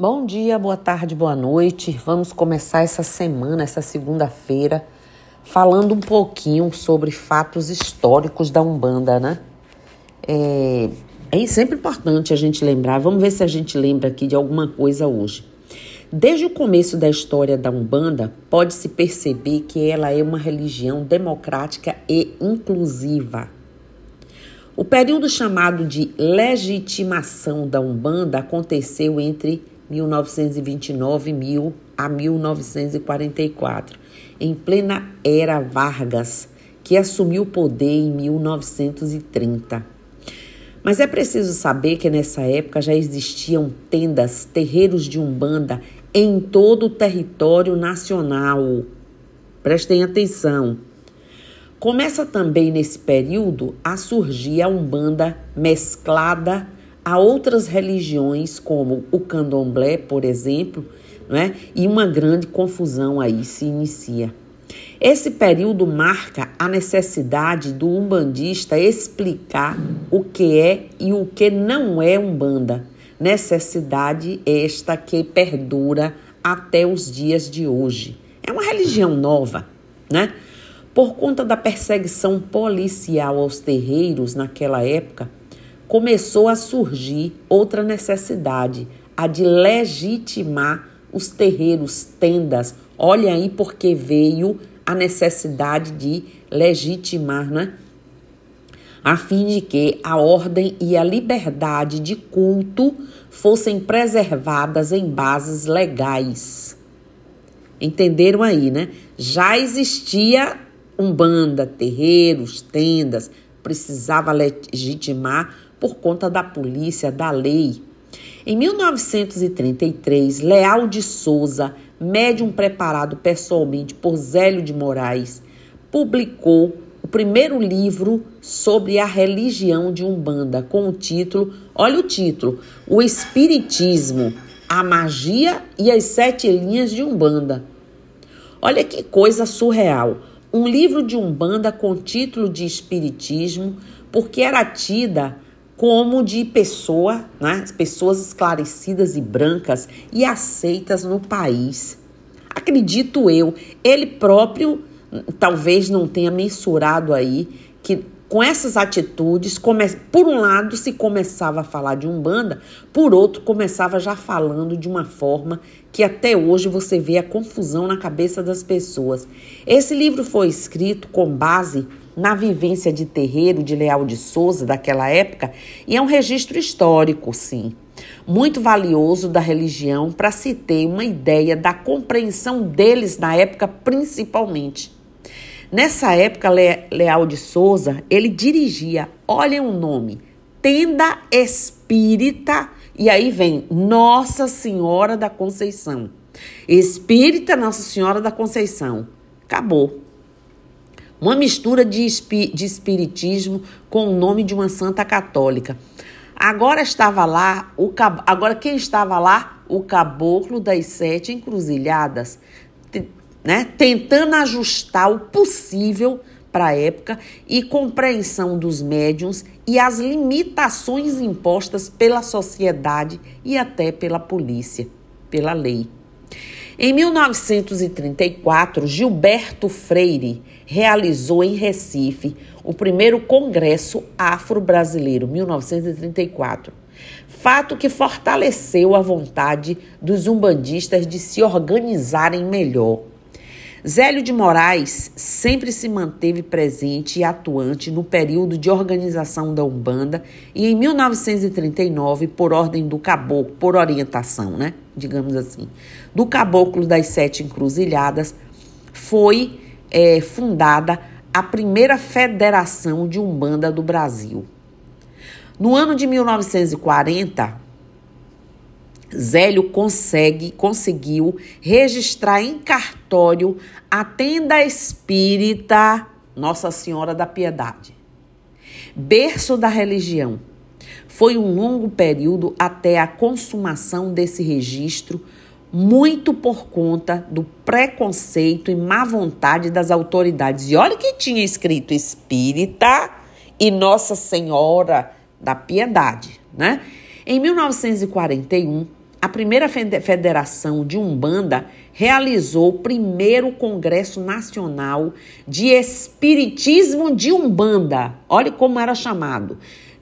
[0.00, 1.90] Bom dia, boa tarde, boa noite.
[2.06, 4.86] Vamos começar essa semana, essa segunda-feira,
[5.42, 9.40] falando um pouquinho sobre fatos históricos da Umbanda, né?
[10.22, 10.88] É,
[11.32, 13.00] é sempre importante a gente lembrar.
[13.00, 15.44] Vamos ver se a gente lembra aqui de alguma coisa hoje.
[16.12, 21.96] Desde o começo da história da Umbanda, pode-se perceber que ela é uma religião democrática
[22.08, 23.48] e inclusiva.
[24.76, 33.98] O período chamado de legitimação da Umbanda aconteceu entre 1929 mil a 1944,
[34.40, 36.48] em plena era Vargas,
[36.84, 39.84] que assumiu o poder em 1930.
[40.82, 45.80] Mas é preciso saber que nessa época já existiam tendas, terreiros de umbanda
[46.14, 48.84] em todo o território nacional.
[49.62, 50.78] Prestem atenção.
[51.78, 56.66] Começa também nesse período a surgir a umbanda mesclada
[57.08, 60.84] a outras religiões, como o candomblé, por exemplo,
[61.26, 61.54] né?
[61.74, 64.34] e uma grande confusão aí se inicia.
[65.00, 69.78] Esse período marca a necessidade do umbandista explicar
[70.10, 72.84] o que é e o que não é umbanda.
[73.18, 78.18] Necessidade esta que perdura até os dias de hoje.
[78.46, 79.66] É uma religião nova,
[80.12, 80.34] né?
[80.92, 85.37] Por conta da perseguição policial aos terreiros naquela época,
[85.88, 88.86] começou a surgir outra necessidade,
[89.16, 92.74] a de legitimar os terreiros, tendas.
[92.96, 97.72] Olha aí porque veio a necessidade de legitimar, né?
[99.02, 102.94] A fim de que a ordem e a liberdade de culto
[103.30, 106.76] fossem preservadas em bases legais.
[107.80, 108.90] Entenderam aí, né?
[109.16, 110.58] Já existia
[110.98, 113.30] umbanda, terreiros, tendas,
[113.62, 117.82] precisava legitimar por conta da polícia, da lei.
[118.46, 125.42] Em 1933, Leal de Souza, médium preparado pessoalmente por Zélio de Moraes,
[125.90, 132.60] publicou o primeiro livro sobre a religião de Umbanda, com o título, olha o título,
[132.86, 134.32] O Espiritismo,
[134.68, 137.64] a Magia e as Sete Linhas de Umbanda.
[138.60, 140.18] Olha que coisa surreal.
[140.52, 143.76] Um livro de Umbanda com título de Espiritismo,
[144.10, 145.36] porque era tida
[145.78, 147.64] como de pessoa, né?
[147.76, 151.96] pessoas esclarecidas e brancas e aceitas no país.
[152.50, 154.82] Acredito eu, ele próprio
[155.38, 157.48] talvez não tenha mensurado aí
[157.80, 159.88] que com essas atitudes, come...
[160.10, 162.60] por um lado se começava a falar de Umbanda,
[162.92, 165.60] por outro começava já falando de uma forma
[165.90, 169.26] que até hoje você vê a confusão na cabeça das pessoas.
[169.64, 171.86] Esse livro foi escrito com base
[172.18, 175.52] na vivência de terreiro de Leal de Souza daquela época
[175.86, 177.76] e é um registro histórico, sim,
[178.26, 184.92] muito valioso da religião para se ter uma ideia da compreensão deles na época, principalmente.
[185.70, 186.50] Nessa época,
[186.90, 190.18] Leal de Souza, ele dirigia, olhem o nome,
[190.60, 192.68] Tenda Espírita,
[192.98, 196.10] e aí vem Nossa Senhora da Conceição.
[196.66, 199.06] Espírita Nossa Senhora da Conceição.
[199.44, 200.07] Acabou.
[201.20, 202.06] Uma mistura de,
[202.54, 205.76] de espiritismo com o nome de uma santa católica.
[206.34, 207.92] Agora estava lá, o
[208.24, 209.60] agora quem estava lá?
[209.68, 212.38] O caboclo das sete encruzilhadas,
[213.42, 213.66] né?
[213.76, 216.20] Tentando ajustar o possível
[216.52, 223.92] para a época e compreensão dos médiums e as limitações impostas pela sociedade e até
[223.92, 224.88] pela polícia,
[225.28, 225.88] pela lei.
[226.80, 236.72] Em 1934, Gilberto Freire realizou em Recife o primeiro Congresso Afro-Brasileiro, 1934.
[237.26, 243.00] Fato que fortaleceu a vontade dos umbandistas de se organizarem melhor.
[243.88, 250.22] Zélio de Moraes sempre se manteve presente e atuante no período de organização da Umbanda
[250.54, 254.74] e em 1939, por ordem do caboclo, por orientação, né?
[254.94, 255.68] digamos assim,
[256.14, 258.34] do Caboclo das Sete Encruzilhadas,
[258.92, 259.58] foi
[259.90, 261.00] é, fundada
[261.32, 264.44] a primeira federação de Umbanda do Brasil.
[265.58, 267.67] No ano de 1940,
[269.14, 273.56] Zélio consegue, conseguiu registrar em cartório
[273.90, 276.06] a tenda espírita
[276.36, 277.94] Nossa Senhora da Piedade,
[278.94, 280.38] berço da religião,
[281.18, 285.20] foi um longo período até a consumação desse registro,
[285.72, 290.70] muito por conta do preconceito e má vontade das autoridades.
[290.70, 293.10] E olha que tinha escrito espírita
[293.58, 296.82] e Nossa Senhora da Piedade, né?
[297.26, 298.86] Em 1941,
[299.28, 305.12] a primeira federação de Umbanda realizou o primeiro Congresso Nacional
[305.46, 308.14] de Espiritismo de Umbanda.
[308.26, 309.58] Olhe como era chamado.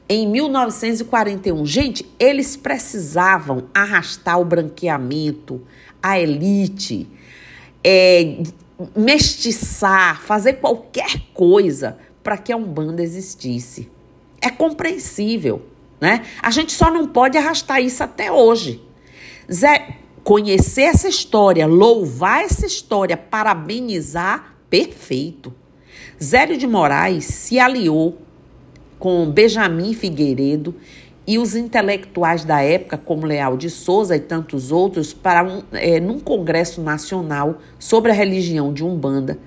[0.09, 1.67] Em 1941.
[1.67, 5.61] Gente, eles precisavam arrastar o branqueamento,
[6.01, 7.09] a elite,
[7.83, 8.43] é,
[8.95, 13.91] mestiçar, fazer qualquer coisa para que a Umbanda existisse.
[14.41, 15.67] É compreensível,
[16.01, 16.25] né?
[16.41, 18.86] A gente só não pode arrastar isso até hoje.
[19.53, 25.55] Zé, conhecer essa história, louvar essa história, parabenizar, perfeito.
[26.23, 28.19] Zélio de Moraes se aliou
[28.99, 30.75] com Benjamin Figueiredo
[31.27, 36.01] e os intelectuais da época, como Leal de Souza e tantos outros, para um, é,
[36.01, 39.39] num congresso nacional sobre a religião de Umbanda,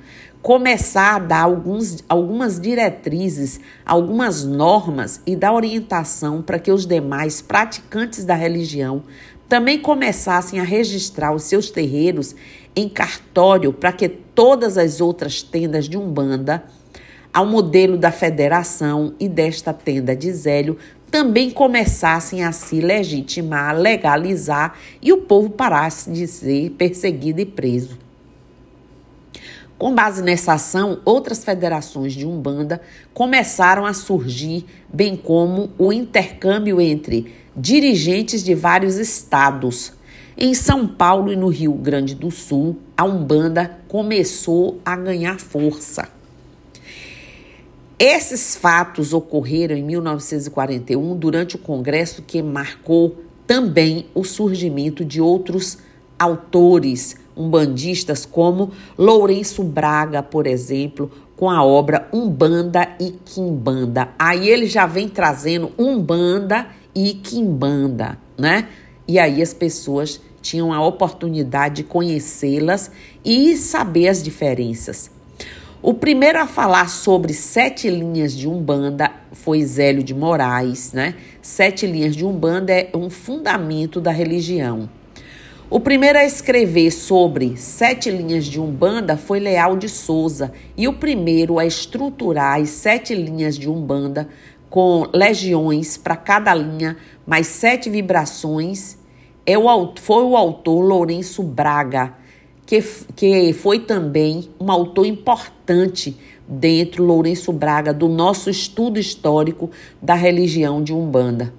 [0.41, 7.41] começar a dar alguns, algumas diretrizes, algumas normas e dar orientação para que os demais
[7.41, 9.03] praticantes da religião
[9.49, 12.35] também começassem a registrar os seus terreiros
[12.75, 16.63] em cartório para que todas as outras tendas de Umbanda,
[17.33, 20.77] ao modelo da federação e desta tenda de Zélio,
[21.09, 27.97] também começassem a se legitimar, legalizar e o povo parasse de ser perseguido e preso.
[29.79, 32.81] Com base nessa ação, outras federações de Umbanda
[33.13, 39.91] começaram a surgir, bem como o intercâmbio entre dirigentes de vários estados.
[40.37, 46.07] Em São Paulo e no Rio Grande do Sul, a Umbanda começou a ganhar força.
[47.99, 55.79] Esses fatos ocorreram em 1941 durante o congresso que marcou também o surgimento de outros
[56.17, 64.09] autores umbandistas como Lourenço Braga, por exemplo, com a obra Umbanda e Quimbanda.
[64.17, 68.67] Aí ele já vem trazendo Umbanda e Quimbanda, né?
[69.07, 72.91] E aí as pessoas tinham a oportunidade de conhecê-las
[73.23, 75.11] e saber as diferenças.
[75.81, 81.15] O primeiro a falar sobre sete linhas de Umbanda foi Zélio de Moraes, né?
[81.41, 84.89] Sete linhas de Umbanda é um fundamento da religião.
[85.69, 90.93] O primeiro a escrever sobre sete linhas de Umbanda foi Leal de Souza, e o
[90.93, 94.27] primeiro a estruturar as sete linhas de Umbanda
[94.69, 98.97] com legiões para cada linha, mais sete vibrações,
[99.45, 102.13] é o, foi o autor Lourenço Braga
[102.69, 102.83] que,
[103.15, 106.15] que foi também um autor importante
[106.47, 111.51] dentro, Lourenço Braga, do nosso estudo histórico da religião de Umbanda.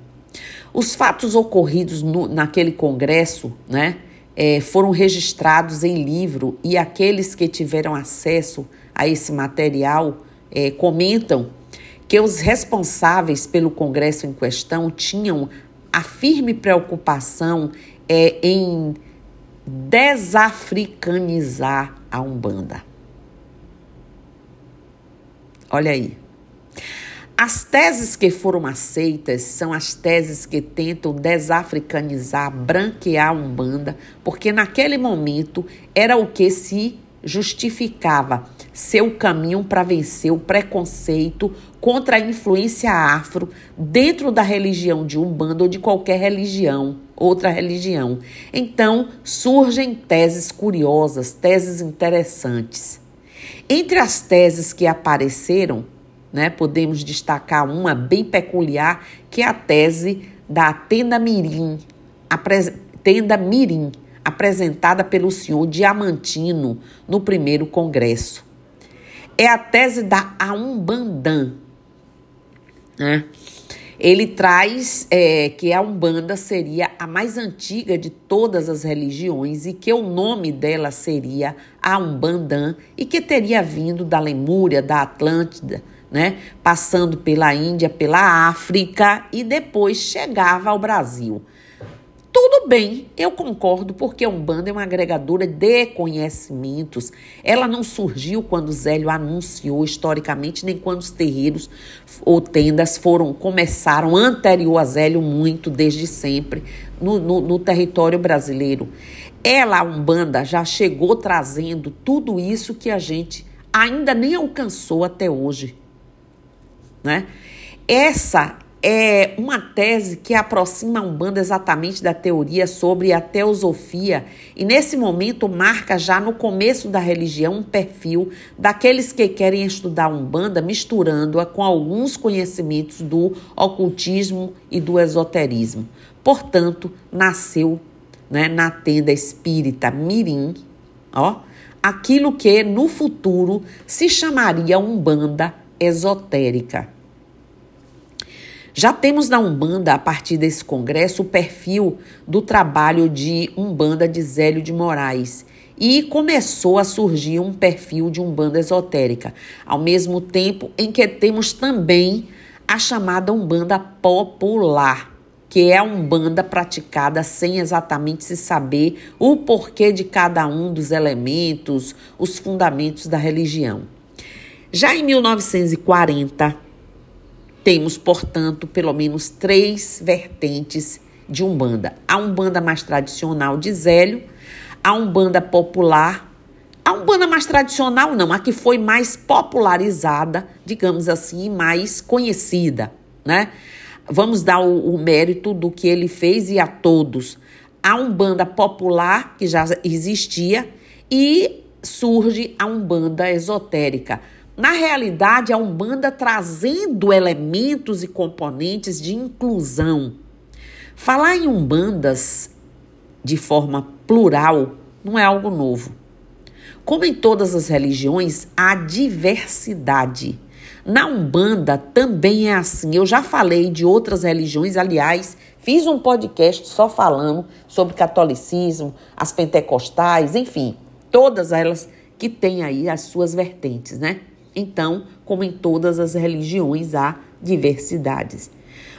[0.73, 3.97] Os fatos ocorridos no, naquele congresso, né,
[4.37, 8.65] é, foram registrados em livro e aqueles que tiveram acesso
[8.95, 10.19] a esse material
[10.49, 11.51] é, comentam
[12.11, 15.49] que os responsáveis pelo congresso em questão tinham
[15.93, 17.71] a firme preocupação
[18.09, 18.97] é, em
[19.65, 22.83] desafricanizar a Umbanda.
[25.71, 26.19] Olha aí.
[27.39, 34.51] As teses que foram aceitas são as teses que tentam desafricanizar, branquear a Umbanda, porque
[34.51, 35.65] naquele momento
[35.95, 38.49] era o que se justificava
[38.81, 45.65] seu caminho para vencer o preconceito contra a influência afro dentro da religião de Umbanda
[45.65, 48.21] ou de qualquer religião outra religião.
[48.51, 52.99] Então surgem teses curiosas, teses interessantes.
[53.69, 55.85] Entre as teses que apareceram,
[56.33, 61.79] né, podemos destacar uma bem peculiar, que é a tese da tenda mirim,
[63.03, 63.93] tenda mirim,
[64.25, 68.50] apresentada pelo senhor Diamantino no primeiro congresso.
[69.37, 71.53] É a tese da Aumbandã,
[72.99, 73.25] né?
[74.01, 79.75] ele traz é, que a Umbanda seria a mais antiga de todas as religiões e
[79.75, 85.83] que o nome dela seria a Umbandã e que teria vindo da Lemúria, da Atlântida,
[86.11, 91.43] né, passando pela Índia, pela África e depois chegava ao Brasil.
[92.33, 97.11] Tudo bem, eu concordo, porque a Umbanda é uma agregadora de conhecimentos.
[97.43, 101.69] Ela não surgiu quando Zélio anunciou historicamente, nem quando os terreiros
[102.25, 106.63] ou tendas foram começaram anterior a Zélio muito, desde sempre,
[107.01, 108.89] no, no, no território brasileiro.
[109.43, 115.29] Ela, a Umbanda, já chegou trazendo tudo isso que a gente ainda nem alcançou até
[115.29, 115.77] hoje.
[117.03, 117.27] Né?
[117.89, 124.25] Essa é uma tese que aproxima a Umbanda exatamente da teoria sobre a teosofia
[124.57, 130.09] e nesse momento marca já no começo da religião um perfil daqueles que querem estudar
[130.09, 135.87] Umbanda misturando-a com alguns conhecimentos do ocultismo e do esoterismo.
[136.25, 137.79] Portanto, nasceu
[138.31, 140.55] né, na tenda espírita Mirim,
[141.13, 141.41] ó,
[141.83, 147.00] aquilo que no futuro se chamaria Umbanda esotérica.
[148.73, 154.23] Já temos na Umbanda, a partir desse congresso, o perfil do trabalho de Umbanda de
[154.23, 155.45] Zélio de Moraes.
[155.77, 159.35] E começou a surgir um perfil de Umbanda esotérica,
[159.65, 162.29] ao mesmo tempo em que temos também
[162.69, 165.11] a chamada Umbanda popular,
[165.49, 170.93] que é a Umbanda praticada sem exatamente se saber o porquê de cada um dos
[170.93, 173.83] elementos, os fundamentos da religião.
[174.71, 176.70] Já em 1940,
[177.63, 181.95] temos, portanto, pelo menos três vertentes de Umbanda.
[182.09, 184.23] A Umbanda mais tradicional de Zélio,
[184.83, 186.31] a Umbanda popular,
[186.85, 192.93] a Umbanda mais tradicional não, a que foi mais popularizada, digamos assim, mais conhecida,
[193.25, 193.53] né?
[194.09, 197.39] Vamos dar o, o mérito do que ele fez e a todos.
[197.83, 200.69] A Umbanda popular, que já existia,
[201.11, 204.21] e surge a Umbanda esotérica
[204.61, 210.15] na realidade, a Umbanda trazendo elementos e componentes de inclusão.
[210.95, 212.51] Falar em Umbandas
[213.25, 215.93] de forma plural não é algo novo.
[216.85, 220.39] Como em todas as religiões, há diversidade.
[220.85, 222.95] Na Umbanda também é assim.
[222.95, 229.33] Eu já falei de outras religiões, aliás, fiz um podcast só falando sobre catolicismo, as
[229.33, 230.77] pentecostais, enfim,
[231.11, 231.89] todas elas
[232.19, 234.21] que têm aí as suas vertentes, né?
[234.55, 238.51] Então, como em todas as religiões, há diversidades.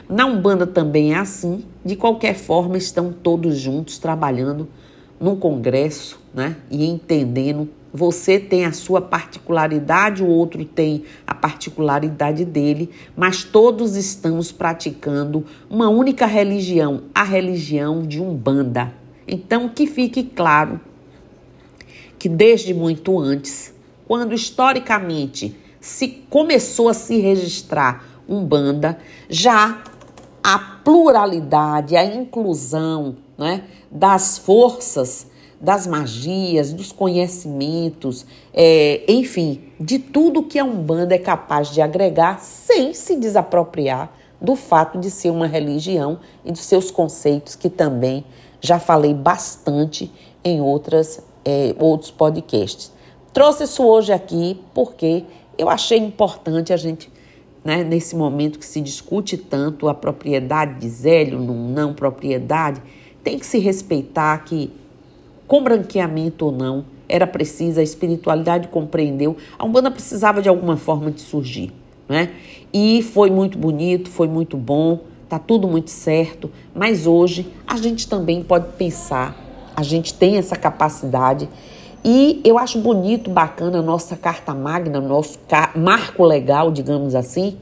[0.08, 4.68] Na Umbanda também é assim, de qualquer forma, estão todos juntos trabalhando
[5.20, 7.68] num congresso né, e entendendo.
[7.94, 15.44] Você tem a sua particularidade, o outro tem a particularidade dele, mas todos estamos praticando
[15.68, 18.92] uma única religião, a religião de Umbanda.
[19.28, 20.80] Então, que fique claro
[22.18, 23.74] que desde muito antes
[24.06, 29.82] quando historicamente se começou a se registrar Umbanda, já
[30.42, 35.26] a pluralidade, a inclusão né, das forças,
[35.60, 42.40] das magias, dos conhecimentos, é, enfim, de tudo que a Umbanda é capaz de agregar
[42.40, 48.24] sem se desapropriar do fato de ser uma religião e dos seus conceitos, que também
[48.60, 50.10] já falei bastante
[50.44, 52.90] em outras, é, outros podcasts.
[53.32, 55.24] Trouxe isso hoje aqui porque
[55.56, 57.10] eu achei importante a gente,
[57.64, 62.82] né, nesse momento que se discute tanto a propriedade de Zélio, não, propriedade,
[63.24, 64.70] tem que se respeitar que,
[65.46, 71.10] com branqueamento ou não, era preciso, a espiritualidade compreendeu, a Umbanda precisava de alguma forma
[71.10, 71.72] de surgir,
[72.08, 72.30] né?
[72.72, 78.08] E foi muito bonito, foi muito bom, tá tudo muito certo, mas hoje a gente
[78.08, 79.36] também pode pensar,
[79.76, 81.48] a gente tem essa capacidade
[82.04, 85.38] e eu acho bonito, bacana a nossa carta magna, nosso
[85.76, 87.56] marco legal, digamos assim,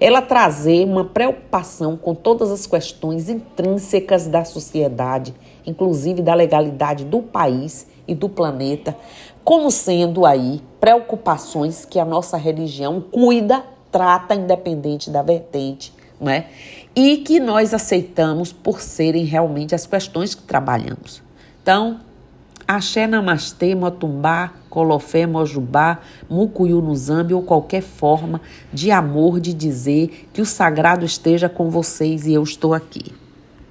[0.00, 7.22] ela trazer uma preocupação com todas as questões intrínsecas da sociedade, inclusive da legalidade do
[7.22, 8.96] país e do planeta,
[9.44, 16.46] como sendo aí preocupações que a nossa religião cuida, trata independente da vertente, não é?
[16.94, 21.22] E que nós aceitamos por serem realmente as questões que trabalhamos.
[21.62, 22.00] Então,
[22.66, 26.94] Axé Namastê, Motumbá, Colofé, Mojubá, Mucuyu no
[27.36, 28.40] ou qualquer forma
[28.72, 33.25] de amor de dizer que o sagrado esteja com vocês e eu estou aqui.